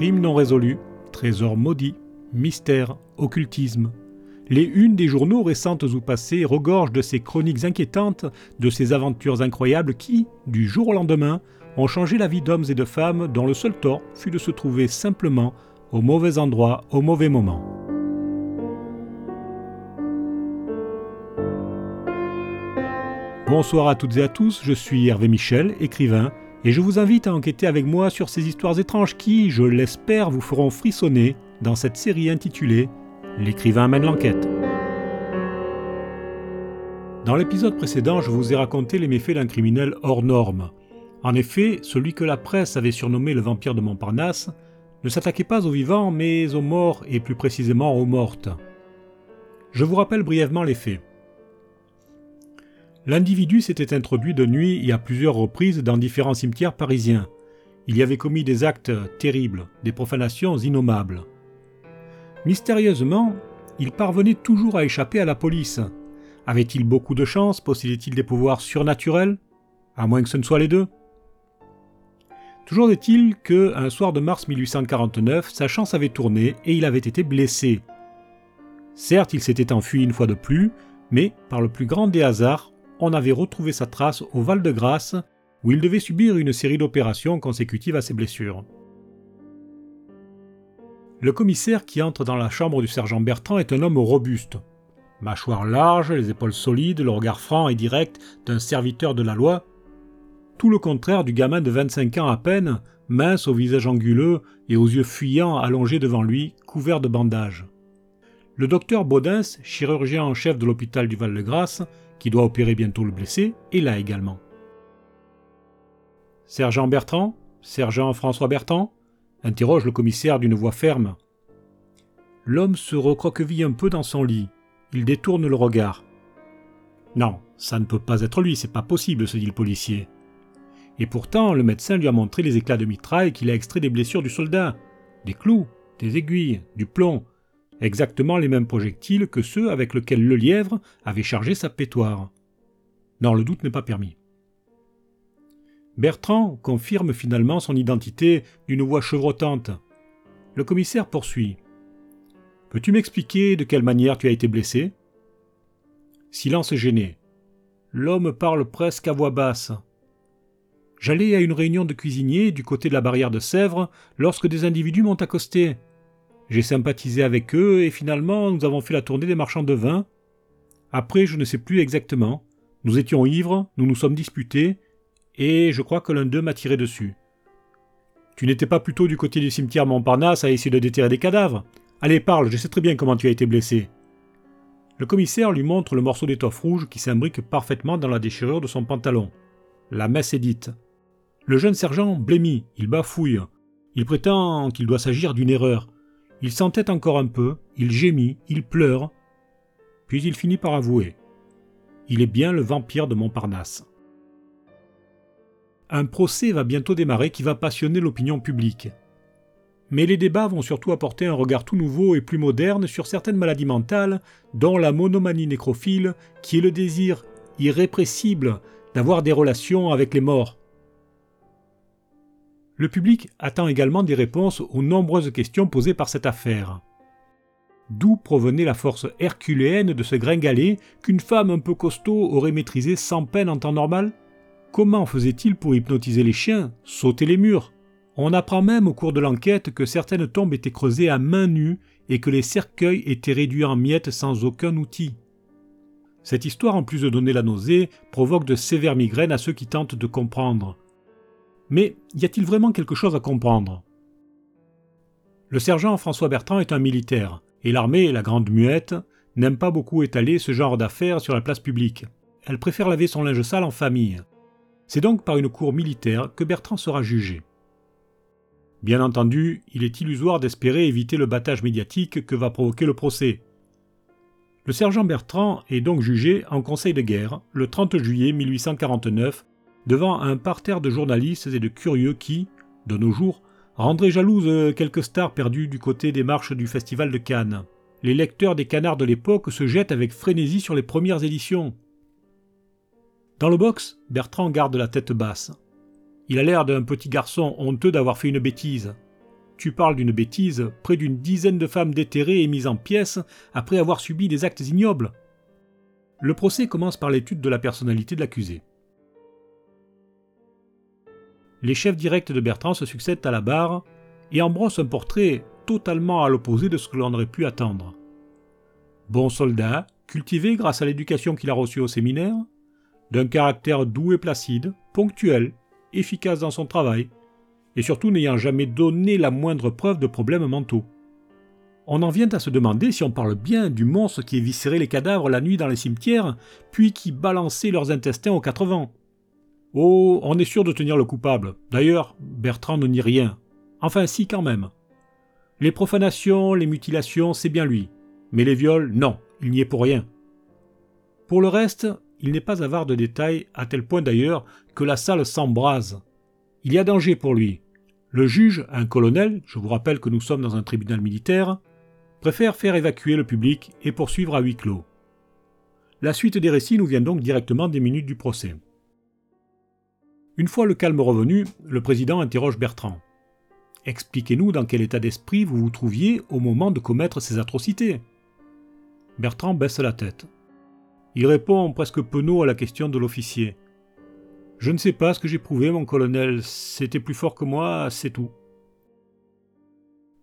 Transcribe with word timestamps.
Crimes 0.00 0.20
non 0.20 0.32
résolus, 0.32 0.78
trésors 1.12 1.58
maudits, 1.58 1.94
mystères, 2.32 2.96
occultisme. 3.18 3.92
Les 4.48 4.62
unes 4.62 4.96
des 4.96 5.08
journaux 5.08 5.42
récentes 5.42 5.82
ou 5.82 6.00
passées 6.00 6.46
regorgent 6.46 6.90
de 6.90 7.02
ces 7.02 7.20
chroniques 7.20 7.64
inquiétantes, 7.66 8.24
de 8.58 8.70
ces 8.70 8.94
aventures 8.94 9.42
incroyables 9.42 9.92
qui, 9.92 10.26
du 10.46 10.66
jour 10.66 10.88
au 10.88 10.92
lendemain, 10.94 11.42
ont 11.76 11.86
changé 11.86 12.16
la 12.16 12.28
vie 12.28 12.40
d'hommes 12.40 12.64
et 12.70 12.74
de 12.74 12.86
femmes 12.86 13.28
dont 13.28 13.46
le 13.46 13.52
seul 13.52 13.74
tort 13.74 14.00
fut 14.14 14.30
de 14.30 14.38
se 14.38 14.50
trouver 14.50 14.88
simplement 14.88 15.52
au 15.92 16.00
mauvais 16.00 16.38
endroit 16.38 16.84
au 16.90 17.02
mauvais 17.02 17.28
moment. 17.28 17.62
Bonsoir 23.46 23.88
à 23.88 23.96
toutes 23.96 24.16
et 24.16 24.22
à 24.22 24.28
tous, 24.28 24.62
je 24.64 24.72
suis 24.72 25.08
Hervé 25.08 25.28
Michel, 25.28 25.74
écrivain, 25.78 26.32
et 26.64 26.72
je 26.72 26.80
vous 26.80 26.98
invite 26.98 27.26
à 27.26 27.34
enquêter 27.34 27.66
avec 27.66 27.86
moi 27.86 28.10
sur 28.10 28.28
ces 28.28 28.46
histoires 28.46 28.78
étranges 28.78 29.16
qui, 29.16 29.50
je 29.50 29.62
l'espère, 29.62 30.30
vous 30.30 30.40
feront 30.40 30.70
frissonner 30.70 31.36
dans 31.62 31.74
cette 31.74 31.96
série 31.96 32.30
intitulée 32.30 32.88
L'écrivain 33.38 33.88
mène 33.88 34.04
l'enquête. 34.04 34.48
Dans 37.24 37.36
l'épisode 37.36 37.76
précédent, 37.76 38.20
je 38.20 38.30
vous 38.30 38.52
ai 38.52 38.56
raconté 38.56 38.98
les 38.98 39.08
méfaits 39.08 39.34
d'un 39.34 39.46
criminel 39.46 39.94
hors 40.02 40.22
norme. 40.22 40.70
En 41.22 41.34
effet, 41.34 41.78
celui 41.82 42.12
que 42.12 42.24
la 42.24 42.36
presse 42.36 42.76
avait 42.76 42.90
surnommé 42.90 43.34
le 43.34 43.40
vampire 43.40 43.74
de 43.74 43.80
Montparnasse 43.80 44.50
ne 45.04 45.08
s'attaquait 45.08 45.44
pas 45.44 45.66
aux 45.66 45.70
vivants, 45.70 46.10
mais 46.10 46.54
aux 46.54 46.60
morts 46.60 47.04
et 47.08 47.20
plus 47.20 47.34
précisément 47.34 47.94
aux 47.94 48.06
mortes. 48.06 48.48
Je 49.72 49.84
vous 49.84 49.94
rappelle 49.94 50.22
brièvement 50.22 50.64
les 50.64 50.74
faits. 50.74 51.00
L'individu 53.06 53.60
s'était 53.62 53.94
introduit 53.94 54.34
de 54.34 54.44
nuit 54.44 54.86
et 54.86 54.92
à 54.92 54.98
plusieurs 54.98 55.34
reprises 55.34 55.82
dans 55.82 55.96
différents 55.96 56.34
cimetières 56.34 56.74
parisiens. 56.74 57.26
Il 57.86 57.96
y 57.96 58.02
avait 58.02 58.18
commis 58.18 58.44
des 58.44 58.62
actes 58.62 58.92
terribles, 59.18 59.66
des 59.82 59.92
profanations 59.92 60.58
innommables. 60.58 61.22
Mystérieusement, 62.44 63.34
il 63.78 63.90
parvenait 63.90 64.34
toujours 64.34 64.76
à 64.76 64.84
échapper 64.84 65.20
à 65.20 65.24
la 65.24 65.34
police. 65.34 65.80
Avait-il 66.46 66.84
beaucoup 66.84 67.14
de 67.14 67.24
chance 67.24 67.60
Possédait-il 67.60 68.14
des 68.14 68.22
pouvoirs 68.22 68.60
surnaturels? 68.60 69.38
À 69.96 70.06
moins 70.06 70.22
que 70.22 70.28
ce 70.28 70.36
ne 70.36 70.42
soit 70.42 70.58
les 70.58 70.68
deux. 70.68 70.86
Toujours 72.66 72.90
est-il 72.90 73.34
que, 73.36 73.74
un 73.74 73.90
soir 73.90 74.12
de 74.12 74.20
mars 74.20 74.46
1849, 74.46 75.50
sa 75.50 75.66
chance 75.66 75.94
avait 75.94 76.10
tourné 76.10 76.54
et 76.64 76.74
il 76.74 76.84
avait 76.84 76.98
été 76.98 77.22
blessé. 77.22 77.80
Certes, 78.94 79.32
il 79.32 79.40
s'était 79.40 79.72
enfui 79.72 80.02
une 80.02 80.12
fois 80.12 80.26
de 80.26 80.34
plus, 80.34 80.70
mais, 81.10 81.32
par 81.48 81.60
le 81.60 81.68
plus 81.68 81.86
grand 81.86 82.06
des 82.06 82.22
hasards, 82.22 82.69
on 83.02 83.12
avait 83.12 83.32
retrouvé 83.32 83.72
sa 83.72 83.86
trace 83.86 84.22
au 84.32 84.42
Val-de-Grâce, 84.42 85.16
où 85.64 85.72
il 85.72 85.80
devait 85.80 86.00
subir 86.00 86.36
une 86.36 86.52
série 86.52 86.78
d'opérations 86.78 87.40
consécutives 87.40 87.96
à 87.96 88.02
ses 88.02 88.14
blessures. 88.14 88.64
Le 91.20 91.32
commissaire 91.32 91.84
qui 91.84 92.00
entre 92.00 92.24
dans 92.24 92.36
la 92.36 92.48
chambre 92.48 92.80
du 92.80 92.88
sergent 92.88 93.20
Bertrand 93.20 93.58
est 93.58 93.72
un 93.72 93.82
homme 93.82 93.98
robuste. 93.98 94.56
Mâchoire 95.20 95.66
large, 95.66 96.12
les 96.12 96.30
épaules 96.30 96.54
solides, 96.54 97.00
le 97.00 97.10
regard 97.10 97.40
franc 97.40 97.68
et 97.68 97.74
direct 97.74 98.18
d'un 98.46 98.58
serviteur 98.58 99.14
de 99.14 99.22
la 99.22 99.34
loi. 99.34 99.66
Tout 100.56 100.70
le 100.70 100.78
contraire 100.78 101.24
du 101.24 101.34
gamin 101.34 101.60
de 101.60 101.70
25 101.70 102.16
ans 102.16 102.28
à 102.28 102.38
peine, 102.38 102.80
mince 103.08 103.48
au 103.48 103.52
visage 103.52 103.86
anguleux 103.86 104.40
et 104.70 104.76
aux 104.76 104.88
yeux 104.88 105.02
fuyants 105.02 105.58
allongés 105.58 105.98
devant 105.98 106.22
lui, 106.22 106.54
couverts 106.66 107.00
de 107.00 107.08
bandages. 107.08 107.66
Le 108.56 108.66
docteur 108.66 109.04
Baudins, 109.04 109.42
chirurgien 109.62 110.22
en 110.22 110.34
chef 110.34 110.56
de 110.56 110.64
l'hôpital 110.64 111.06
du 111.06 111.16
Val-de-Grâce, 111.16 111.82
qui 112.20 112.30
doit 112.30 112.44
opérer 112.44 112.76
bientôt 112.76 113.02
le 113.02 113.10
blessé, 113.10 113.54
est 113.72 113.80
là 113.80 113.98
également. 113.98 114.38
Sergent 116.46 116.86
Bertrand? 116.86 117.36
Sergent 117.62 118.12
François 118.12 118.46
Bertrand? 118.46 118.92
interroge 119.42 119.84
le 119.84 119.90
commissaire 119.90 120.38
d'une 120.38 120.54
voix 120.54 120.72
ferme. 120.72 121.16
L'homme 122.44 122.76
se 122.76 122.94
recroqueville 122.94 123.64
un 123.64 123.72
peu 123.72 123.90
dans 123.90 124.02
son 124.02 124.22
lit. 124.22 124.48
Il 124.92 125.04
détourne 125.04 125.46
le 125.46 125.54
regard. 125.54 126.04
Non, 127.16 127.40
ça 127.56 127.78
ne 127.78 127.84
peut 127.84 127.98
pas 127.98 128.20
être 128.20 128.40
lui, 128.40 128.56
c'est 128.56 128.72
pas 128.72 128.82
possible, 128.82 129.26
se 129.26 129.36
dit 129.36 129.46
le 129.46 129.52
policier. 129.52 130.08
Et 130.98 131.06
pourtant, 131.06 131.54
le 131.54 131.62
médecin 131.62 131.96
lui 131.96 132.08
a 132.08 132.12
montré 132.12 132.42
les 132.42 132.56
éclats 132.56 132.76
de 132.76 132.84
mitraille 132.84 133.32
qu'il 133.32 133.50
a 133.50 133.54
extraits 133.54 133.82
des 133.82 133.88
blessures 133.90 134.22
du 134.22 134.30
soldat. 134.30 134.76
Des 135.24 135.34
clous, 135.34 135.66
des 135.98 136.16
aiguilles, 136.16 136.62
du 136.76 136.86
plomb, 136.86 137.24
exactement 137.80 138.38
les 138.38 138.48
mêmes 138.48 138.66
projectiles 138.66 139.26
que 139.26 139.42
ceux 139.42 139.70
avec 139.70 139.94
lesquels 139.94 140.24
le 140.24 140.36
lièvre 140.36 140.80
avait 141.04 141.22
chargé 141.22 141.54
sa 141.54 141.70
pétoire. 141.70 142.30
Non, 143.20 143.34
le 143.34 143.44
doute 143.44 143.62
n'est 143.64 143.70
pas 143.70 143.82
permis. 143.82 144.16
Bertrand 145.96 146.58
confirme 146.62 147.12
finalement 147.12 147.60
son 147.60 147.76
identité 147.76 148.44
d'une 148.68 148.82
voix 148.82 149.00
chevrotante. 149.00 149.70
Le 150.54 150.64
commissaire 150.64 151.08
poursuit. 151.08 151.56
Peux-tu 152.70 152.92
m'expliquer 152.92 153.56
de 153.56 153.64
quelle 153.64 153.82
manière 153.82 154.16
tu 154.16 154.26
as 154.28 154.30
été 154.30 154.48
blessé? 154.48 154.92
Silence 156.30 156.74
gêné. 156.74 157.18
L'homme 157.92 158.32
parle 158.32 158.70
presque 158.70 159.08
à 159.08 159.12
voix 159.12 159.30
basse. 159.30 159.72
J'allais 161.00 161.34
à 161.34 161.40
une 161.40 161.52
réunion 161.52 161.84
de 161.84 161.94
cuisiniers 161.94 162.52
du 162.52 162.62
côté 162.62 162.88
de 162.88 162.94
la 162.94 163.00
barrière 163.00 163.30
de 163.30 163.40
Sèvres 163.40 163.90
lorsque 164.16 164.46
des 164.46 164.64
individus 164.64 165.02
m'ont 165.02 165.14
accosté. 165.14 165.76
J'ai 166.50 166.62
sympathisé 166.62 167.22
avec 167.22 167.54
eux 167.54 167.84
et 167.84 167.90
finalement 167.90 168.50
nous 168.50 168.64
avons 168.64 168.80
fait 168.80 168.92
la 168.92 169.02
tournée 169.02 169.26
des 169.26 169.36
marchands 169.36 169.62
de 169.62 169.72
vin. 169.72 170.04
Après, 170.92 171.24
je 171.24 171.36
ne 171.36 171.44
sais 171.44 171.58
plus 171.58 171.78
exactement. 171.78 172.44
Nous 172.82 172.98
étions 172.98 173.24
ivres, 173.24 173.70
nous 173.76 173.86
nous 173.86 173.94
sommes 173.94 174.14
disputés, 174.16 174.78
et 175.36 175.70
je 175.72 175.82
crois 175.82 176.00
que 176.00 176.12
l'un 176.12 176.26
d'eux 176.26 176.42
m'a 176.42 176.54
tiré 176.54 176.76
dessus. 176.76 177.14
Tu 178.36 178.46
n'étais 178.46 178.66
pas 178.66 178.80
plutôt 178.80 179.06
du 179.06 179.16
côté 179.16 179.38
du 179.38 179.50
cimetière 179.50 179.86
Montparnasse 179.86 180.44
à 180.44 180.50
essayer 180.50 180.70
de 180.70 180.78
déterrer 180.78 181.08
des 181.08 181.18
cadavres? 181.18 181.64
Allez, 182.00 182.20
parle, 182.20 182.50
je 182.50 182.56
sais 182.56 182.68
très 182.68 182.80
bien 182.80 182.96
comment 182.96 183.16
tu 183.16 183.28
as 183.28 183.30
été 183.30 183.46
blessé. 183.46 183.88
Le 184.98 185.06
commissaire 185.06 185.52
lui 185.52 185.62
montre 185.62 185.94
le 185.94 186.02
morceau 186.02 186.26
d'étoffe 186.26 186.60
rouge 186.60 186.88
qui 186.88 186.98
s'imbrique 186.98 187.42
parfaitement 187.42 187.98
dans 187.98 188.08
la 188.08 188.18
déchirure 188.18 188.60
de 188.60 188.66
son 188.66 188.84
pantalon. 188.84 189.30
La 189.90 190.08
messe 190.08 190.34
est 190.34 190.38
dite. 190.38 190.70
Le 191.46 191.58
jeune 191.58 191.74
sergent 191.74 192.16
blêmit, 192.16 192.64
il 192.76 192.86
bafouille. 192.86 193.40
Il 193.94 194.04
prétend 194.04 194.70
qu'il 194.70 194.86
doit 194.86 194.98
s'agir 194.98 195.34
d'une 195.34 195.50
erreur. 195.50 195.89
Il 196.42 196.52
s'entête 196.52 196.90
encore 196.90 197.18
un 197.18 197.26
peu, 197.26 197.56
il 197.76 197.90
gémit, 197.90 198.38
il 198.48 198.62
pleure, 198.62 199.10
puis 200.06 200.22
il 200.22 200.34
finit 200.34 200.56
par 200.56 200.74
avouer. 200.74 201.16
Il 202.08 202.22
est 202.22 202.26
bien 202.26 202.52
le 202.52 202.62
vampire 202.62 203.06
de 203.06 203.14
Montparnasse. 203.14 203.86
Un 205.90 206.06
procès 206.06 206.52
va 206.52 206.64
bientôt 206.64 206.94
démarrer 206.94 207.30
qui 207.30 207.42
va 207.42 207.54
passionner 207.54 208.00
l'opinion 208.00 208.40
publique. 208.40 208.88
Mais 209.90 210.06
les 210.06 210.16
débats 210.16 210.46
vont 210.46 210.62
surtout 210.62 210.92
apporter 210.92 211.26
un 211.26 211.32
regard 211.32 211.64
tout 211.64 211.76
nouveau 211.76 212.14
et 212.14 212.20
plus 212.20 212.38
moderne 212.38 212.86
sur 212.86 213.08
certaines 213.08 213.36
maladies 213.36 213.66
mentales, 213.66 214.20
dont 214.54 214.78
la 214.78 214.92
monomanie 214.92 215.48
nécrophile, 215.48 216.14
qui 216.42 216.58
est 216.58 216.62
le 216.62 216.70
désir 216.70 217.24
irrépressible 217.58 218.60
d'avoir 218.94 219.22
des 219.22 219.32
relations 219.32 219.90
avec 219.90 220.14
les 220.14 220.20
morts. 220.20 220.59
Le 222.80 222.88
public 222.88 223.28
attend 223.38 223.68
également 223.68 224.02
des 224.02 224.14
réponses 224.14 224.62
aux 224.62 224.82
nombreuses 224.82 225.30
questions 225.32 225.66
posées 225.66 225.92
par 225.92 226.08
cette 226.08 226.24
affaire. 226.24 226.80
D'où 227.90 228.16
provenait 228.16 228.64
la 228.64 228.72
force 228.72 229.06
herculéenne 229.18 229.92
de 229.92 230.02
ce 230.02 230.16
gringalet 230.16 230.78
qu'une 231.02 231.20
femme 231.20 231.50
un 231.50 231.58
peu 231.58 231.74
costaud 231.74 232.32
aurait 232.32 232.52
maîtrisé 232.52 232.96
sans 232.96 233.26
peine 233.26 233.50
en 233.50 233.58
temps 233.58 233.74
normal? 233.74 234.12
Comment 234.72 235.04
faisait-il 235.04 235.56
pour 235.56 235.74
hypnotiser 235.74 236.22
les 236.22 236.32
chiens, 236.32 236.72
sauter 236.82 237.26
les 237.26 237.36
murs? 237.36 237.74
On 238.16 238.32
apprend 238.32 238.62
même 238.62 238.88
au 238.88 238.94
cours 238.94 239.12
de 239.12 239.20
l'enquête 239.20 239.74
que 239.74 239.84
certaines 239.84 240.26
tombes 240.26 240.54
étaient 240.54 240.70
creusées 240.70 241.10
à 241.10 241.18
main 241.18 241.48
nue 241.48 241.80
et 242.08 242.18
que 242.18 242.30
les 242.30 242.40
cercueils 242.40 243.02
étaient 243.04 243.34
réduits 243.34 243.66
en 243.66 243.76
miettes 243.76 244.10
sans 244.10 244.46
aucun 244.46 244.74
outil. 244.78 245.16
Cette 246.22 246.46
histoire, 246.46 246.76
en 246.76 246.82
plus 246.82 247.02
de 247.02 247.10
donner 247.10 247.34
la 247.34 247.42
nausée, 247.42 247.90
provoque 248.10 248.46
de 248.46 248.54
sévères 248.54 248.96
migraines 248.96 249.32
à 249.32 249.38
ceux 249.38 249.52
qui 249.52 249.66
tentent 249.66 249.96
de 249.96 250.06
comprendre. 250.06 250.78
Mais 251.70 251.96
y 252.14 252.24
a-t-il 252.24 252.44
vraiment 252.44 252.72
quelque 252.72 252.96
chose 252.96 253.14
à 253.14 253.20
comprendre? 253.20 253.82
Le 255.48 255.58
sergent 255.58 255.96
François 255.96 256.28
Bertrand 256.28 256.60
est 256.60 256.72
un 256.72 256.78
militaire, 256.78 257.42
et 257.62 257.72
l'armée, 257.72 258.12
la 258.12 258.22
grande 258.22 258.50
muette, 258.50 258.94
n'aime 259.36 259.56
pas 259.56 259.70
beaucoup 259.70 260.02
étaler 260.02 260.38
ce 260.38 260.52
genre 260.52 260.76
d'affaires 260.76 261.20
sur 261.20 261.34
la 261.34 261.40
place 261.40 261.60
publique. 261.60 262.04
Elle 262.44 262.58
préfère 262.58 262.88
laver 262.88 263.06
son 263.06 263.22
linge 263.22 263.42
sale 263.42 263.64
en 263.64 263.70
famille. 263.70 264.20
C'est 264.86 265.00
donc 265.00 265.24
par 265.24 265.36
une 265.36 265.48
cour 265.48 265.72
militaire 265.72 266.34
que 266.34 266.44
Bertrand 266.44 266.76
sera 266.76 267.02
jugé. 267.02 267.42
Bien 268.82 269.00
entendu, 269.02 269.62
il 269.72 269.84
est 269.84 270.00
illusoire 270.00 270.40
d'espérer 270.40 270.88
éviter 270.88 271.16
le 271.16 271.26
battage 271.26 271.62
médiatique 271.62 272.26
que 272.26 272.34
va 272.34 272.50
provoquer 272.50 272.86
le 272.86 272.94
procès. 272.94 273.42
Le 274.64 274.72
sergent 274.72 275.04
Bertrand 275.04 275.62
est 275.68 275.80
donc 275.80 276.00
jugé 276.00 276.44
en 276.50 276.62
conseil 276.62 276.94
de 276.94 277.02
guerre 277.02 277.40
le 277.52 277.66
30 277.66 277.98
juillet 277.98 278.32
1849 278.32 279.44
devant 279.86 280.20
un 280.20 280.36
parterre 280.36 280.80
de 280.80 280.90
journalistes 280.90 281.46
et 281.48 281.60
de 281.60 281.68
curieux 281.68 282.14
qui, 282.14 282.48
de 282.86 282.96
nos 282.96 283.12
jours, 283.12 283.42
rendraient 283.76 284.10
jalouses 284.10 284.74
quelques 284.74 285.04
stars 285.04 285.32
perdues 285.32 285.68
du 285.68 285.78
côté 285.78 286.12
des 286.12 286.22
marches 286.22 286.52
du 286.52 286.66
Festival 286.66 287.10
de 287.10 287.18
Cannes. 287.18 287.64
Les 288.02 288.14
lecteurs 288.14 288.54
des 288.54 288.66
canards 288.66 288.96
de 288.96 289.04
l'époque 289.04 289.50
se 289.52 289.66
jettent 289.66 289.92
avec 289.92 290.12
frénésie 290.12 290.60
sur 290.60 290.74
les 290.74 290.82
premières 290.82 291.22
éditions. 291.22 291.74
Dans 293.38 293.48
le 293.48 293.56
box, 293.56 293.98
Bertrand 294.10 294.50
garde 294.50 294.76
la 294.76 294.88
tête 294.88 295.12
basse. 295.12 295.52
Il 296.28 296.38
a 296.38 296.42
l'air 296.42 296.64
d'un 296.64 296.82
petit 296.82 297.08
garçon 297.08 297.54
honteux 297.58 297.90
d'avoir 297.90 298.18
fait 298.18 298.28
une 298.28 298.38
bêtise. 298.38 298.94
tu 299.56 299.72
parles 299.72 299.96
d'une 299.96 300.12
bêtise, 300.12 300.70
près 300.82 300.96
d'une 300.96 301.18
dizaine 301.18 301.58
de 301.58 301.66
femmes 301.66 301.92
déterrées 301.92 302.42
et 302.42 302.46
mises 302.46 302.66
en 302.66 302.76
pièces 302.76 303.18
après 303.52 303.78
avoir 303.78 304.00
subi 304.00 304.26
des 304.26 304.46
actes 304.46 304.60
ignobles. 304.60 305.12
Le 306.22 306.32
procès 306.32 306.66
commence 306.66 306.96
par 306.96 307.10
l'étude 307.10 307.42
de 307.42 307.48
la 307.50 307.58
personnalité 307.58 308.14
de 308.14 308.20
l'accusé. 308.20 308.62
Les 311.62 311.74
chefs 311.74 311.96
directs 311.96 312.32
de 312.32 312.40
Bertrand 312.40 312.74
se 312.74 312.86
succèdent 312.86 313.24
à 313.26 313.30
la 313.30 313.40
barre 313.40 313.84
et 314.32 314.40
en 314.42 314.50
brossent 314.50 314.78
un 314.78 314.86
portrait 314.86 315.44
totalement 315.66 316.24
à 316.24 316.28
l'opposé 316.28 316.68
de 316.68 316.76
ce 316.76 316.88
que 316.88 316.96
l'on 316.96 317.12
aurait 317.12 317.26
pu 317.26 317.44
attendre. 317.44 317.94
Bon 319.08 319.28
soldat, 319.28 319.86
cultivé 320.06 320.56
grâce 320.56 320.82
à 320.82 320.86
l'éducation 320.86 321.34
qu'il 321.34 321.50
a 321.50 321.54
reçue 321.54 321.80
au 321.80 321.88
séminaire, 321.88 322.34
d'un 323.10 323.26
caractère 323.26 323.86
doux 323.86 324.12
et 324.12 324.18
placide, 324.18 324.72
ponctuel, 324.94 325.52
efficace 325.92 326.40
dans 326.40 326.50
son 326.50 326.66
travail, 326.66 327.10
et 327.76 327.82
surtout 327.82 328.10
n'ayant 328.10 328.36
jamais 328.36 328.66
donné 328.66 329.18
la 329.18 329.30
moindre 329.30 329.70
preuve 329.70 329.98
de 329.98 330.06
problèmes 330.06 330.46
mentaux. 330.46 330.84
On 331.86 332.02
en 332.02 332.10
vient 332.10 332.28
à 332.28 332.38
se 332.38 332.50
demander 332.50 332.92
si 332.92 333.02
on 333.02 333.10
parle 333.10 333.34
bien 333.34 333.68
du 333.68 333.84
monstre 333.84 334.22
qui 334.22 334.36
éviscérait 334.36 334.78
les 334.78 334.86
cadavres 334.86 335.28
la 335.28 335.40
nuit 335.40 335.56
dans 335.56 335.66
les 335.66 335.76
cimetières, 335.76 336.36
puis 336.70 336.92
qui 336.92 337.10
balançait 337.10 337.70
leurs 337.70 337.90
intestins 337.90 338.32
aux 338.32 338.40
quatre 338.40 338.64
vents. 338.64 338.92
Oh, 339.72 340.18
on 340.22 340.38
est 340.38 340.44
sûr 340.44 340.64
de 340.64 340.72
tenir 340.72 340.96
le 340.96 341.04
coupable. 341.04 341.54
D'ailleurs, 341.70 342.16
Bertrand 342.18 342.76
ne 342.76 342.86
nie 342.86 343.00
rien. 343.00 343.38
Enfin 343.80 344.06
si 344.06 344.26
quand 344.26 344.42
même. 344.42 344.70
Les 345.60 345.70
profanations, 345.72 346.54
les 346.54 346.66
mutilations, 346.66 347.34
c'est 347.34 347.48
bien 347.48 347.64
lui. 347.64 347.88
Mais 348.32 348.44
les 348.44 348.54
viols, 348.54 348.90
non, 348.92 349.18
il 349.40 349.50
n'y 349.50 349.60
est 349.60 349.64
pour 349.64 349.82
rien. 349.82 350.06
Pour 351.28 351.40
le 351.40 351.48
reste, 351.48 351.86
il 352.20 352.32
n'est 352.32 352.40
pas 352.40 352.62
avare 352.62 352.86
de 352.86 352.94
détails, 352.94 353.46
à 353.54 353.66
tel 353.66 353.86
point 353.86 354.02
d'ailleurs 354.02 354.44
que 354.74 354.84
la 354.84 354.96
salle 354.96 355.24
s'embrase. 355.24 356.02
Il 356.64 356.72
y 356.72 356.78
a 356.78 356.84
danger 356.84 357.14
pour 357.14 357.34
lui. 357.34 357.60
Le 358.10 358.26
juge, 358.26 358.66
un 358.70 358.86
colonel, 358.86 359.40
je 359.46 359.58
vous 359.60 359.68
rappelle 359.68 360.00
que 360.00 360.10
nous 360.10 360.20
sommes 360.20 360.42
dans 360.42 360.56
un 360.56 360.64
tribunal 360.64 361.00
militaire, 361.00 361.58
préfère 362.20 362.56
faire 362.56 362.74
évacuer 362.74 363.14
le 363.14 363.24
public 363.24 363.70
et 363.82 363.92
poursuivre 363.92 364.34
à 364.34 364.40
huis 364.40 364.56
clos. 364.56 364.84
La 366.02 366.12
suite 366.12 366.38
des 366.38 366.50
récits 366.50 366.78
nous 366.78 366.86
vient 366.86 367.00
donc 367.00 367.20
directement 367.20 367.68
des 367.68 367.80
minutes 367.80 368.06
du 368.06 368.16
procès. 368.16 368.56
Une 370.40 370.48
fois 370.48 370.64
le 370.64 370.72
calme 370.72 371.02
revenu, 371.02 371.44
le 371.66 371.82
président 371.82 372.22
interroge 372.22 372.58
Bertrand. 372.58 372.98
Expliquez-nous 373.84 374.52
dans 374.52 374.64
quel 374.64 374.80
état 374.80 374.98
d'esprit 374.98 375.44
vous 375.44 375.58
vous 375.58 375.68
trouviez 375.68 376.22
au 376.30 376.40
moment 376.40 376.70
de 376.70 376.80
commettre 376.80 377.20
ces 377.20 377.38
atrocités. 377.38 378.00
Bertrand 379.18 379.52
baisse 379.52 379.80
la 379.80 379.92
tête. 379.92 380.24
Il 381.14 381.26
répond 381.26 381.70
presque 381.74 382.00
penaud 382.00 382.42
à 382.42 382.46
la 382.46 382.54
question 382.54 382.88
de 382.88 382.98
l'officier. 382.98 383.54
Je 384.56 384.70
ne 384.70 384.78
sais 384.78 384.94
pas 384.94 385.12
ce 385.12 385.20
que 385.20 385.28
j'éprouvais, 385.28 385.70
mon 385.70 385.84
colonel, 385.84 386.42
c'était 386.42 387.00
plus 387.00 387.12
fort 387.12 387.34
que 387.34 387.44
moi, 387.44 387.88
c'est 387.90 388.08
tout. 388.08 388.30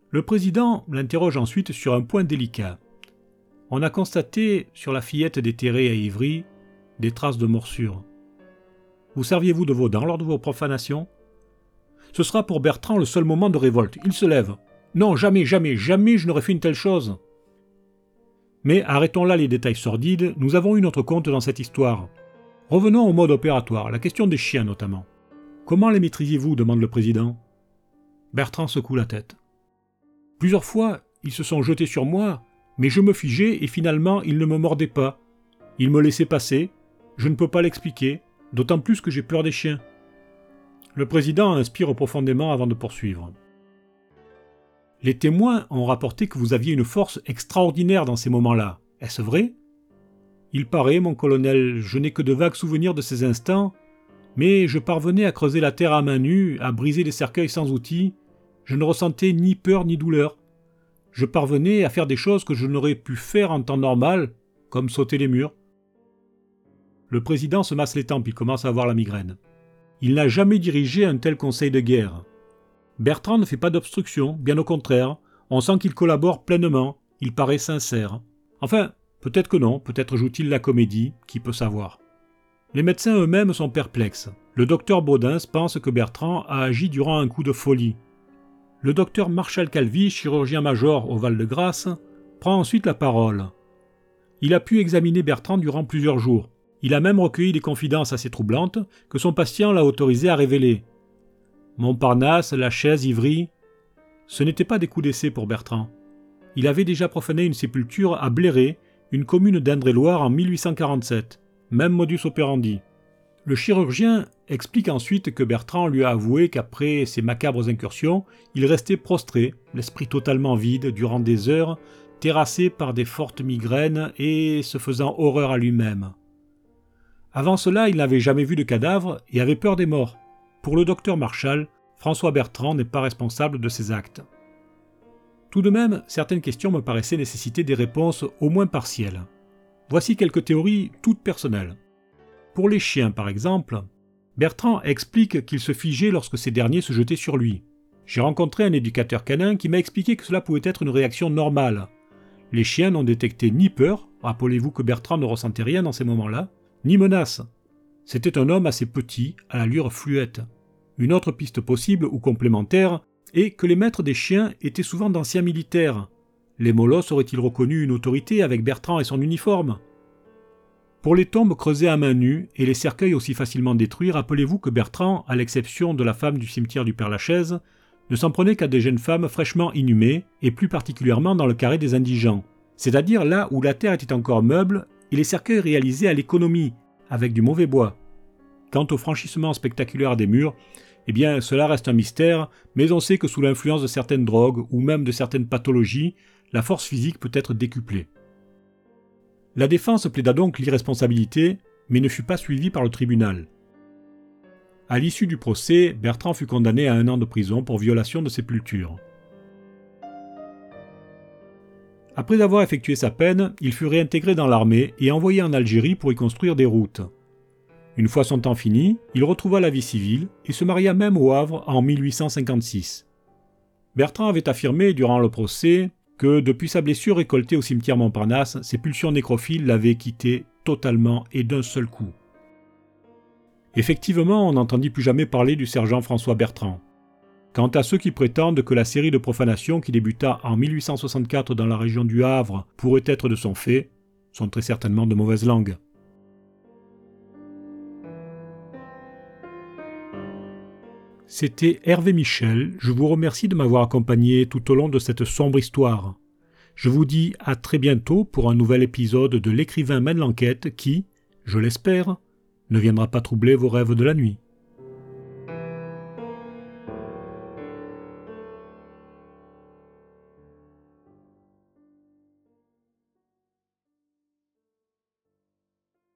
Le 0.09 0.23
président 0.23 0.83
l'interroge 0.89 1.37
ensuite 1.37 1.73
sur 1.73 1.93
un 1.93 2.01
point 2.01 2.23
délicat. 2.23 2.79
On 3.69 3.83
a 3.83 3.91
constaté, 3.91 4.65
sur 4.73 4.93
la 4.93 5.01
fillette 5.01 5.37
déterrée 5.37 5.89
à 5.89 5.93
Ivry, 5.93 6.43
des 6.97 7.11
traces 7.11 7.37
de 7.37 7.45
morsure. 7.45 8.03
Vous 9.17 9.23
serviez-vous 9.23 9.65
de 9.65 9.73
vos 9.73 9.89
dents 9.89 10.05
lors 10.05 10.19
de 10.19 10.23
vos 10.23 10.37
profanations? 10.37 11.07
Ce 12.13 12.21
sera 12.21 12.45
pour 12.45 12.59
Bertrand 12.59 12.99
le 12.99 13.05
seul 13.05 13.23
moment 13.23 13.49
de 13.49 13.57
révolte. 13.57 13.97
Il 14.05 14.13
se 14.13 14.27
lève. 14.27 14.55
Non, 14.93 15.15
jamais, 15.15 15.43
jamais, 15.43 15.75
jamais 15.75 16.19
je 16.19 16.27
n'aurais 16.27 16.43
fait 16.43 16.51
une 16.51 16.59
telle 16.59 16.75
chose. 16.75 17.17
Mais 18.63 18.83
arrêtons 18.83 19.25
là 19.25 19.35
les 19.35 19.47
détails 19.47 19.73
sordides, 19.73 20.35
nous 20.37 20.55
avons 20.55 20.75
une 20.77 20.85
autre 20.85 21.01
compte 21.01 21.29
dans 21.29 21.39
cette 21.39 21.57
histoire. 21.57 22.09
Revenons 22.69 23.09
au 23.09 23.13
mode 23.13 23.31
opératoire, 23.31 23.89
la 23.89 23.97
question 23.97 24.27
des 24.27 24.37
chiens 24.37 24.63
notamment. 24.63 25.03
Comment 25.65 25.89
les 25.89 25.99
maîtrisiez-vous? 25.99 26.55
demande 26.55 26.79
le 26.79 26.87
président. 26.87 27.37
Bertrand 28.33 28.67
secoue 28.67 28.95
la 28.95 29.05
tête. 29.05 29.35
Plusieurs 30.37 30.63
fois, 30.63 31.01
ils 31.23 31.31
se 31.31 31.41
sont 31.41 31.63
jetés 31.63 31.87
sur 31.87 32.05
moi, 32.05 32.43
mais 32.77 32.89
je 32.89 33.01
me 33.01 33.13
figeais 33.13 33.63
et 33.63 33.67
finalement 33.67 34.21
ils 34.21 34.37
ne 34.37 34.45
me 34.45 34.59
mordaient 34.59 34.85
pas. 34.85 35.19
Ils 35.79 35.89
me 35.89 36.01
laissaient 36.01 36.25
passer, 36.25 36.69
je 37.17 37.29
ne 37.29 37.35
peux 37.35 37.47
pas 37.47 37.63
l'expliquer, 37.63 38.21
d'autant 38.53 38.79
plus 38.79 39.01
que 39.01 39.11
j'ai 39.11 39.23
peur 39.23 39.43
des 39.43 39.51
chiens. 39.51 39.79
Le 40.95 41.05
président 41.05 41.53
inspire 41.53 41.93
profondément 41.95 42.51
avant 42.51 42.67
de 42.67 42.73
poursuivre. 42.73 43.31
Les 45.03 45.17
témoins 45.17 45.67
ont 45.69 45.85
rapporté 45.85 46.27
que 46.27 46.39
vous 46.39 46.53
aviez 46.53 46.73
une 46.73 46.83
force 46.83 47.21
extraordinaire 47.25 48.05
dans 48.05 48.15
ces 48.15 48.29
moments-là. 48.29 48.79
Est-ce 48.99 49.21
vrai? 49.21 49.53
Il 50.53 50.65
paraît, 50.65 50.99
mon 50.99 51.13
colonel, 51.13 51.77
je 51.77 51.99
n'ai 51.99 52.11
que 52.11 52.23
de 52.23 52.33
vagues 52.33 52.55
souvenirs 52.55 52.95
de 52.95 53.01
ces 53.01 53.23
instants, 53.23 53.73
mais 54.35 54.67
je 54.67 54.79
parvenais 54.79 55.25
à 55.25 55.31
creuser 55.31 55.59
la 55.59 55.71
terre 55.71 55.93
à 55.93 56.01
main 56.01 56.19
nue, 56.19 56.57
à 56.59 56.71
briser 56.71 57.03
des 57.03 57.11
cercueils 57.11 57.49
sans 57.49 57.71
outils, 57.71 58.15
je 58.67 58.75
ne 58.75 58.83
ressentais 58.83 59.33
ni 59.33 59.55
peur 59.55 59.85
ni 59.85 59.97
douleur. 59.97 60.37
Je 61.11 61.25
parvenais 61.25 61.85
à 61.85 61.89
faire 61.89 62.05
des 62.05 62.17
choses 62.17 62.43
que 62.43 62.53
je 62.53 62.67
n'aurais 62.67 62.95
pu 62.95 63.15
faire 63.15 63.51
en 63.51 63.63
temps 63.63 63.77
normal, 63.77 64.33
comme 64.69 64.89
sauter 64.89 65.17
les 65.17 65.29
murs. 65.29 65.53
Le 67.09 67.21
président 67.21 67.63
se 67.63 67.75
masse 67.75 67.95
les 67.95 68.05
tempes, 68.05 68.27
il 68.27 68.33
commence 68.33 68.65
à 68.65 68.69
avoir 68.69 68.87
la 68.87 68.93
migraine. 68.93 69.37
Il 70.01 70.15
n'a 70.15 70.27
jamais 70.27 70.59
dirigé 70.59 71.05
un 71.05 71.17
tel 71.17 71.37
conseil 71.37 71.71
de 71.71 71.79
guerre. 71.79 72.23
Bertrand 72.99 73.37
ne 73.37 73.45
fait 73.45 73.57
pas 73.57 73.69
d'obstruction, 73.69 74.33
bien 74.39 74.57
au 74.57 74.63
contraire, 74.63 75.17
on 75.49 75.61
sent 75.61 75.77
qu'il 75.79 75.93
collabore 75.93 76.43
pleinement, 76.43 76.97
il 77.21 77.33
paraît 77.33 77.57
sincère. 77.57 78.21
Enfin, 78.61 78.91
peut-être 79.21 79.47
que 79.47 79.57
non, 79.57 79.79
peut-être 79.79 80.17
joue-t-il 80.17 80.49
la 80.49 80.59
comédie, 80.59 81.13
qui 81.27 81.39
peut 81.39 81.53
savoir. 81.53 81.99
Les 82.73 82.83
médecins 82.83 83.15
eux-mêmes 83.15 83.53
sont 83.53 83.69
perplexes. 83.69 84.29
Le 84.55 84.65
docteur 84.65 85.01
Baudins 85.01 85.37
pense 85.51 85.79
que 85.79 85.89
Bertrand 85.89 86.43
a 86.47 86.63
agi 86.63 86.89
durant 86.89 87.19
un 87.19 87.27
coup 87.27 87.43
de 87.43 87.53
folie, 87.53 87.95
le 88.81 88.93
docteur 88.93 89.29
Marshall 89.29 89.69
Calvi, 89.69 90.11
chirurgien-major 90.11 91.09
au 91.09 91.17
Val-de-Grâce, 91.17 91.89
prend 92.39 92.59
ensuite 92.59 92.85
la 92.85 92.93
parole. 92.93 93.45
Il 94.41 94.53
a 94.53 94.59
pu 94.59 94.79
examiner 94.79 95.23
Bertrand 95.23 95.57
durant 95.57 95.83
plusieurs 95.83 96.19
jours. 96.19 96.51
Il 96.81 96.93
a 96.93 96.99
même 96.99 97.19
recueilli 97.19 97.51
des 97.51 97.59
confidences 97.59 98.13
assez 98.13 98.29
troublantes 98.29 98.79
que 99.09 99.17
son 99.17 99.33
patient 99.33 99.71
l'a 99.71 99.83
autorisé 99.83 100.29
à 100.29 100.35
révéler. 100.35 100.83
Montparnasse, 101.77 102.53
la 102.53 102.69
chaise, 102.69 103.05
Ivry. 103.05 103.49
Ce 104.27 104.43
n'était 104.43 104.63
pas 104.63 104.79
des 104.79 104.87
coups 104.87 105.05
d'essai 105.05 105.31
pour 105.31 105.47
Bertrand. 105.47 105.89
Il 106.55 106.67
avait 106.67 106.85
déjà 106.85 107.07
profané 107.07 107.45
une 107.45 107.53
sépulture 107.53 108.21
à 108.21 108.29
Bléré, 108.29 108.77
une 109.11 109.25
commune 109.25 109.59
d'Indre-et-Loire 109.59 110.21
en 110.21 110.29
1847. 110.29 111.39
Même 111.71 111.93
modus 111.93 112.21
operandi. 112.25 112.79
Le 113.45 113.55
chirurgien 113.55 114.25
explique 114.49 114.89
ensuite 114.89 115.33
que 115.33 115.43
Bertrand 115.43 115.87
lui 115.87 116.03
a 116.03 116.09
avoué 116.09 116.49
qu'après 116.49 117.05
ces 117.05 117.21
macabres 117.21 117.69
incursions, 117.69 118.25
il 118.55 118.65
restait 118.65 118.97
prostré, 118.97 119.53
l'esprit 119.73 120.07
totalement 120.07 120.55
vide, 120.55 120.87
durant 120.87 121.19
des 121.19 121.47
heures, 121.47 121.79
terrassé 122.19 122.69
par 122.69 122.93
des 122.93 123.05
fortes 123.05 123.41
migraines 123.41 124.11
et 124.17 124.63
se 124.63 124.77
faisant 124.77 125.15
horreur 125.17 125.51
à 125.51 125.57
lui-même. 125.57 126.11
Avant 127.37 127.55
cela, 127.55 127.87
il 127.87 127.97
n'avait 127.97 128.19
jamais 128.19 128.43
vu 128.43 128.55
de 128.55 128.63
cadavre 128.63 129.21
et 129.29 129.41
avait 129.41 129.55
peur 129.55 129.75
des 129.75 129.85
morts. 129.85 130.17
Pour 130.63 130.75
le 130.75 130.85
docteur 130.85 131.17
Marshall, 131.17 131.67
François 131.95 132.31
Bertrand 132.31 132.73
n'est 132.73 132.83
pas 132.83 132.99
responsable 132.99 133.59
de 133.59 133.69
ses 133.69 133.91
actes. 133.91 134.23
Tout 135.51 135.61
de 135.61 135.69
même, 135.69 136.01
certaines 136.07 136.41
questions 136.41 136.71
me 136.71 136.81
paraissaient 136.81 137.15
nécessiter 137.15 137.63
des 137.63 137.75
réponses 137.75 138.25
au 138.41 138.49
moins 138.49 138.65
partielles. 138.65 139.21
Voici 139.91 140.15
quelques 140.15 140.45
théories 140.45 140.89
toutes 141.03 141.19
personnelles. 141.19 141.77
Pour 142.55 142.69
les 142.69 142.79
chiens, 142.79 143.11
par 143.11 143.29
exemple, 143.29 143.83
Bertrand 144.35 144.81
explique 144.81 145.45
qu'il 145.45 145.59
se 145.59 145.73
figeait 145.73 146.09
lorsque 146.09 146.39
ces 146.39 146.49
derniers 146.49 146.81
se 146.81 146.91
jetaient 146.91 147.15
sur 147.15 147.37
lui. 147.37 147.61
J'ai 148.07 148.21
rencontré 148.21 148.63
un 148.63 148.73
éducateur 148.73 149.23
canin 149.23 149.57
qui 149.57 149.69
m'a 149.69 149.77
expliqué 149.77 150.15
que 150.15 150.25
cela 150.25 150.41
pouvait 150.41 150.61
être 150.63 150.81
une 150.81 150.89
réaction 150.89 151.29
normale. 151.29 151.87
Les 152.51 152.63
chiens 152.63 152.89
n'ont 152.89 153.03
détecté 153.03 153.51
ni 153.51 153.69
peur, 153.69 154.09
rappelez-vous 154.23 154.71
que 154.71 154.81
Bertrand 154.81 155.19
ne 155.19 155.25
ressentait 155.25 155.61
rien 155.61 155.83
dans 155.83 155.91
ces 155.91 156.03
moments-là, 156.03 156.49
ni 156.87 156.97
menace. 156.97 157.41
C'était 158.05 158.37
un 158.37 158.47
homme 158.47 158.65
assez 158.65 158.85
petit, 158.85 159.35
à 159.49 159.57
l'allure 159.57 159.91
fluette. 159.91 160.39
Une 160.97 161.11
autre 161.11 161.33
piste 161.33 161.59
possible 161.59 162.05
ou 162.05 162.17
complémentaire 162.17 163.01
est 163.33 163.51
que 163.51 163.67
les 163.67 163.75
maîtres 163.75 164.03
des 164.03 164.13
chiens 164.13 164.53
étaient 164.61 164.83
souvent 164.83 165.09
d'anciens 165.09 165.41
militaires. 165.41 166.09
Les 166.59 166.71
molosses 166.71 167.11
auraient-ils 167.11 167.41
reconnu 167.41 167.83
une 167.83 167.91
autorité 167.91 168.41
avec 168.41 168.63
Bertrand 168.63 169.01
et 169.01 169.03
son 169.03 169.21
uniforme? 169.21 169.79
Pour 171.01 171.13
les 171.13 171.25
tombes 171.25 171.55
creusées 171.55 171.89
à 171.89 171.97
main 171.97 172.13
nue 172.13 172.47
et 172.55 172.65
les 172.65 172.73
cercueils 172.73 173.13
aussi 173.13 173.33
facilement 173.33 173.75
détruits, 173.75 174.11
rappelez-vous 174.11 174.57
que 174.57 174.69
Bertrand, 174.69 175.25
à 175.27 175.35
l'exception 175.35 175.93
de 175.93 176.03
la 176.05 176.13
femme 176.13 176.37
du 176.37 176.47
cimetière 176.47 176.85
du 176.85 176.93
Père-Lachaise, 176.93 177.59
ne 178.09 178.15
s'en 178.15 178.31
prenait 178.31 178.55
qu'à 178.55 178.67
des 178.67 178.79
jeunes 178.79 178.97
femmes 178.97 179.27
fraîchement 179.27 179.73
inhumées, 179.73 180.23
et 180.41 180.51
plus 180.51 180.69
particulièrement 180.69 181.35
dans 181.35 181.45
le 181.45 181.53
carré 181.53 181.77
des 181.77 181.93
indigents, 181.95 182.45
c'est-à-dire 182.77 183.25
là 183.25 183.49
où 183.51 183.61
la 183.61 183.73
terre 183.73 183.91
était 183.93 184.13
encore 184.13 184.41
meuble 184.41 184.87
et 185.11 185.15
les 185.15 185.23
cercueils 185.23 185.59
réalisés 185.59 186.07
à 186.07 186.13
l'économie, 186.13 186.73
avec 187.09 187.33
du 187.33 187.41
mauvais 187.41 187.67
bois. 187.67 187.97
Quant 188.71 188.87
au 188.91 188.97
franchissement 188.97 189.53
spectaculaire 189.53 190.17
des 190.17 190.27
murs, 190.27 190.55
eh 191.07 191.13
bien 191.13 191.39
cela 191.41 191.67
reste 191.67 191.87
un 191.87 191.93
mystère, 191.93 192.49
mais 192.75 192.91
on 192.91 192.99
sait 192.99 193.17
que 193.17 193.27
sous 193.27 193.41
l'influence 193.41 193.81
de 193.81 193.87
certaines 193.87 194.25
drogues 194.25 194.65
ou 194.71 194.81
même 194.81 195.03
de 195.03 195.11
certaines 195.11 195.47
pathologies, 195.47 196.15
la 196.51 196.61
force 196.61 196.85
physique 196.85 197.19
peut 197.19 197.31
être 197.33 197.53
décuplée. 197.53 198.07
La 199.55 199.67
défense 199.67 200.07
plaida 200.07 200.33
donc 200.33 200.59
l'irresponsabilité, 200.59 201.57
mais 201.89 201.99
ne 201.99 202.09
fut 202.09 202.23
pas 202.23 202.37
suivie 202.37 202.69
par 202.69 202.83
le 202.83 202.89
tribunal. 202.89 203.47
À 204.89 204.99
l'issue 204.99 205.27
du 205.27 205.37
procès, 205.37 205.93
Bertrand 205.93 206.33
fut 206.33 206.45
condamné 206.45 206.87
à 206.87 206.93
un 206.93 207.07
an 207.07 207.17
de 207.17 207.25
prison 207.25 207.63
pour 207.63 207.79
violation 207.79 208.21
de 208.21 208.29
sépulture. 208.29 208.97
Après 212.19 212.41
avoir 212.41 212.63
effectué 212.63 212.95
sa 212.95 213.11
peine, 213.11 213.53
il 213.61 213.71
fut 213.71 213.85
réintégré 213.85 214.33
dans 214.33 214.47
l'armée 214.47 214.95
et 214.99 215.11
envoyé 215.11 215.43
en 215.43 215.53
Algérie 215.53 215.93
pour 215.93 216.11
y 216.11 216.15
construire 216.15 216.55
des 216.55 216.65
routes. 216.65 217.01
Une 217.95 218.07
fois 218.07 218.23
son 218.23 218.39
temps 218.39 218.55
fini, 218.55 218.97
il 219.13 219.23
retrouva 219.23 219.59
la 219.59 219.69
vie 219.69 219.83
civile 219.83 220.27
et 220.45 220.51
se 220.51 220.65
maria 220.65 220.95
même 220.95 221.15
au 221.15 221.31
Havre 221.33 221.63
en 221.67 221.83
1856. 221.83 223.05
Bertrand 223.95 224.29
avait 224.29 224.49
affirmé 224.49 224.93
durant 224.93 225.19
le 225.19 225.29
procès 225.29 225.91
que 226.17 226.39
depuis 226.39 226.67
sa 226.67 226.81
blessure 226.81 227.17
récoltée 227.17 227.55
au 227.55 227.61
cimetière 227.61 227.97
Montparnasse, 227.97 228.59
ses 228.63 228.79
pulsions 228.79 229.11
nécrophiles 229.11 229.67
l'avaient 229.67 229.95
quitté 229.95 230.45
totalement 230.63 231.23
et 231.31 231.43
d'un 231.43 231.61
seul 231.61 231.85
coup. 231.85 232.11
Effectivement, 233.75 234.49
on 234.49 234.53
n'entendit 234.53 234.89
plus 234.89 235.03
jamais 235.03 235.27
parler 235.27 235.55
du 235.55 235.67
sergent 235.67 236.01
François 236.01 236.33
Bertrand. 236.33 236.81
Quant 237.57 237.69
à 237.69 237.81
ceux 237.81 237.97
qui 237.97 238.11
prétendent 238.11 238.61
que 238.61 238.75
la 238.75 238.85
série 238.85 239.09
de 239.09 239.17
profanations 239.17 239.81
qui 239.81 239.91
débuta 239.91 240.39
en 240.43 240.55
1864 240.57 241.55
dans 241.55 241.65
la 241.65 241.75
région 241.75 242.05
du 242.05 242.23
Havre 242.23 242.67
pourrait 242.77 243.01
être 243.07 243.29
de 243.29 243.35
son 243.35 243.55
fait, 243.55 243.89
sont 244.31 244.47
très 244.47 244.61
certainement 244.61 245.07
de 245.07 245.15
mauvaise 245.15 245.43
langue. 245.43 245.75
C'était 251.25 251.79
Hervé 251.83 252.13
Michel, 252.13 252.75
je 252.77 252.91
vous 252.91 253.07
remercie 253.07 253.47
de 253.47 253.55
m'avoir 253.55 253.81
accompagné 253.81 254.45
tout 254.45 254.69
au 254.69 254.75
long 254.75 254.87
de 254.87 254.99
cette 254.99 255.25
sombre 255.25 255.57
histoire. 255.57 256.13
Je 256.75 256.89
vous 256.89 257.05
dis 257.05 257.33
à 257.39 257.55
très 257.55 257.79
bientôt 257.79 258.23
pour 258.23 258.51
un 258.51 258.55
nouvel 258.55 258.83
épisode 258.83 259.31
de 259.31 259.49
L'écrivain 259.49 259.99
mène 259.99 260.19
l'enquête 260.19 260.75
qui, 260.75 261.05
je 261.43 261.57
l'espère, 261.57 262.17
ne 262.69 262.77
viendra 262.77 263.07
pas 263.07 263.21
troubler 263.21 263.55
vos 263.55 263.69
rêves 263.69 263.95
de 263.95 264.03
la 264.03 264.13
nuit. 264.13 264.37